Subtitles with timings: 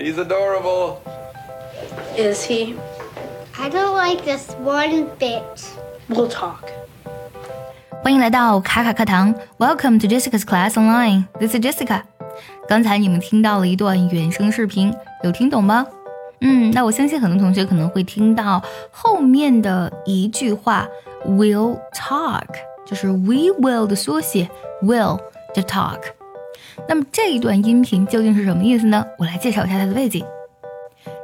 [0.00, 0.98] He's adorable.
[2.16, 2.74] Is he?
[3.58, 5.42] I don't like this one bit.
[6.08, 6.68] We'll talk.
[8.02, 11.24] 欢迎来到卡卡课堂，Welcome to Jessica's Class Online.
[11.40, 12.02] This is Jessica.
[12.68, 14.94] 刚才你们听到了一段原声视频，
[15.24, 15.86] 有听懂吗？
[16.40, 20.86] 嗯，那我相信很多同学可能会听到后面的一句话，
[21.26, 22.44] will talk，
[22.84, 24.48] 就是 we will 的缩写，
[24.82, 25.18] will
[25.54, 25.98] 的 talk。
[26.87, 29.05] 那么这一段音频究竟是什么意思呢？
[29.17, 30.25] 我来介绍一下它的背景。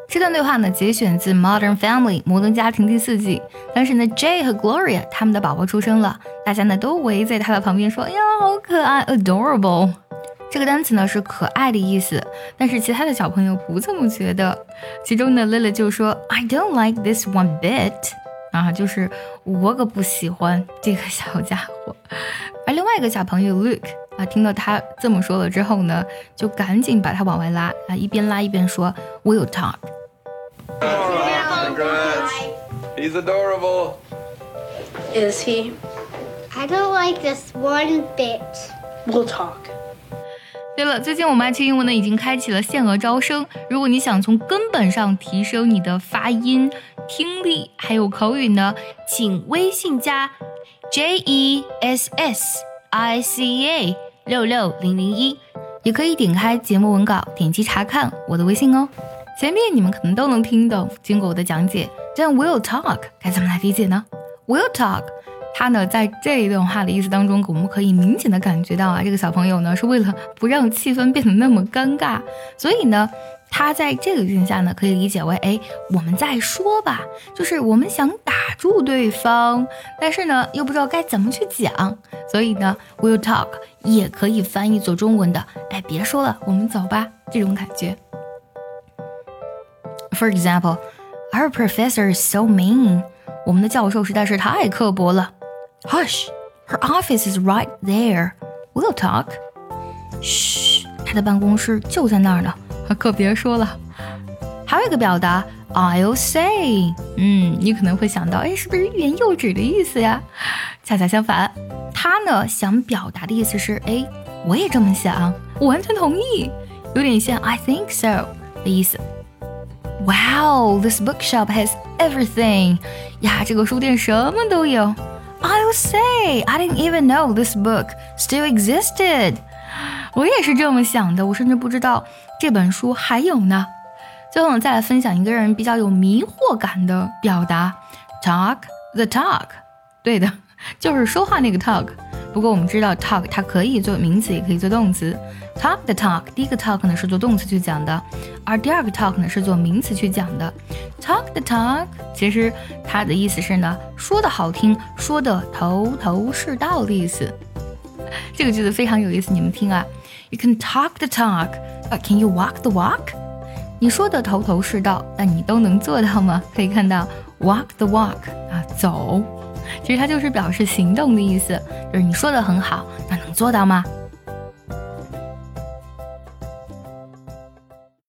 [0.10, 3.42] 这段对话呢，节选自《Modern Family》摩登家庭第四季。
[3.76, 9.94] 当时呢，Jay 和 Gloria 他们的宝宝出生了，大家呢都围在他的旁边说：“哎呀，好可爱，adorable。”
[10.50, 12.26] 这个单词呢是可爱的意思，
[12.58, 14.58] 但是其他的小朋友不这么觉得。
[15.04, 17.92] 其中呢，Lily 就说：“I don't like this one bit。”
[18.54, 19.12] 啊，就是
[19.44, 21.94] 我可不喜欢这个小家伙。
[22.66, 26.04] 而另外一个小朋友 Luke 啊，听到他这么说了之后呢，
[26.36, 28.94] 就赶紧把他往外拉啊，一边拉一边说
[29.24, 29.76] ：“We'll talk。”
[30.80, 32.32] Congrats.
[32.98, 33.94] He's adorable.
[35.14, 35.72] Is he?
[36.56, 38.42] I don't like this one bit.
[39.06, 39.70] We'll talk.
[40.76, 43.46] 对了，最近我们爱趣英文呢已经开启了限额招生。
[43.70, 46.72] 如果你想从根本上提升你的发音、
[47.08, 48.74] 听力还有口语呢，
[49.08, 50.32] 请微信加
[50.92, 52.60] J E S S
[52.90, 53.96] I C A
[54.28, 55.38] 六六零零一，
[55.84, 58.88] 也可以点开节目文稿，点击查看我的微信哦。
[59.40, 64.04] 前面你们可能都能听懂，经过我的讲解，这样 will talk 该怎么来理解呢
[64.48, 65.04] ？will talk。
[65.56, 72.22] 他呢，在这一段话的意思当中，我们可以明显的感觉到啊，这个小朋友呢是为了不让气氛变得那么尴尬，
[72.58, 73.10] 所以呢，
[73.50, 75.60] 他在这个语境下呢，可以理解为，哎，
[75.94, 77.02] 我们再说吧，
[77.34, 78.12] 就是我们想
[78.48, 79.68] 打住对方，
[80.00, 81.98] 但是呢，又不知道该怎么去讲，
[82.32, 83.48] 所以呢，we'll talk
[83.84, 87.98] 也可以翻译做中文的，哎，别说了，我们走吧，这种感觉。
[90.12, 90.78] For example,
[91.34, 93.04] our professor is so mean.
[93.46, 95.34] 我们的教授实在是太刻薄了。
[95.84, 96.28] Hush,
[96.70, 98.32] her office is right there.
[98.74, 99.26] We'll talk.
[100.22, 102.54] 嘘，她的办公室就在那儿呢，
[102.98, 103.78] 可别说了。
[104.68, 106.94] 还有一个表达，I'll say。
[107.16, 110.22] 嗯，你可能会想到，哎，是不是欲言又止的意思呀？
[110.84, 111.50] 恰恰相反，
[111.94, 114.06] 他呢想表达的意思是，哎，
[114.46, 116.52] 我也这么想，我完全同意，
[116.94, 118.28] 有点像 I think so
[118.64, 119.00] 的意思。
[120.06, 122.78] Wow, this bookshop has everything.
[123.22, 124.94] 呀，这个书店什么都有。
[125.42, 129.36] I'll say, I didn't even know this book still existed.
[130.14, 132.04] 我也是这么想的，我甚至不知道
[132.40, 133.66] 这本书还有呢。
[134.32, 137.74] 最后，我们再来分享一个让人比较有迷惑感的表达
[138.24, 138.58] ：talk
[138.94, 139.48] the talk。
[140.04, 140.32] 对的，
[140.80, 141.88] 就是说话那个 talk。
[142.34, 145.18] 不过我们知道 talk 它可以做名词，也可以做动词。
[145.60, 148.00] talk the talk，第一个 talk 呢是做动词去讲的，
[148.46, 150.54] 而第二个 talk 呢是做名词去讲的。
[151.02, 157.34] talk the talk，其实它的意思是呢，说的好听，说的头头是道的意思。
[158.36, 159.84] 这个句子非常有意思，你们听啊
[160.30, 163.14] ，You can talk the talk，but can you walk the walk？
[163.80, 166.42] 你说的头头是道，那你都能做到吗？
[166.56, 167.08] 可以看到
[167.42, 168.16] walk the walk
[168.52, 169.22] 啊，走。
[169.84, 171.62] 其实它就是表示行动的意思，
[171.94, 173.84] 就是你说的很好，那能做到吗？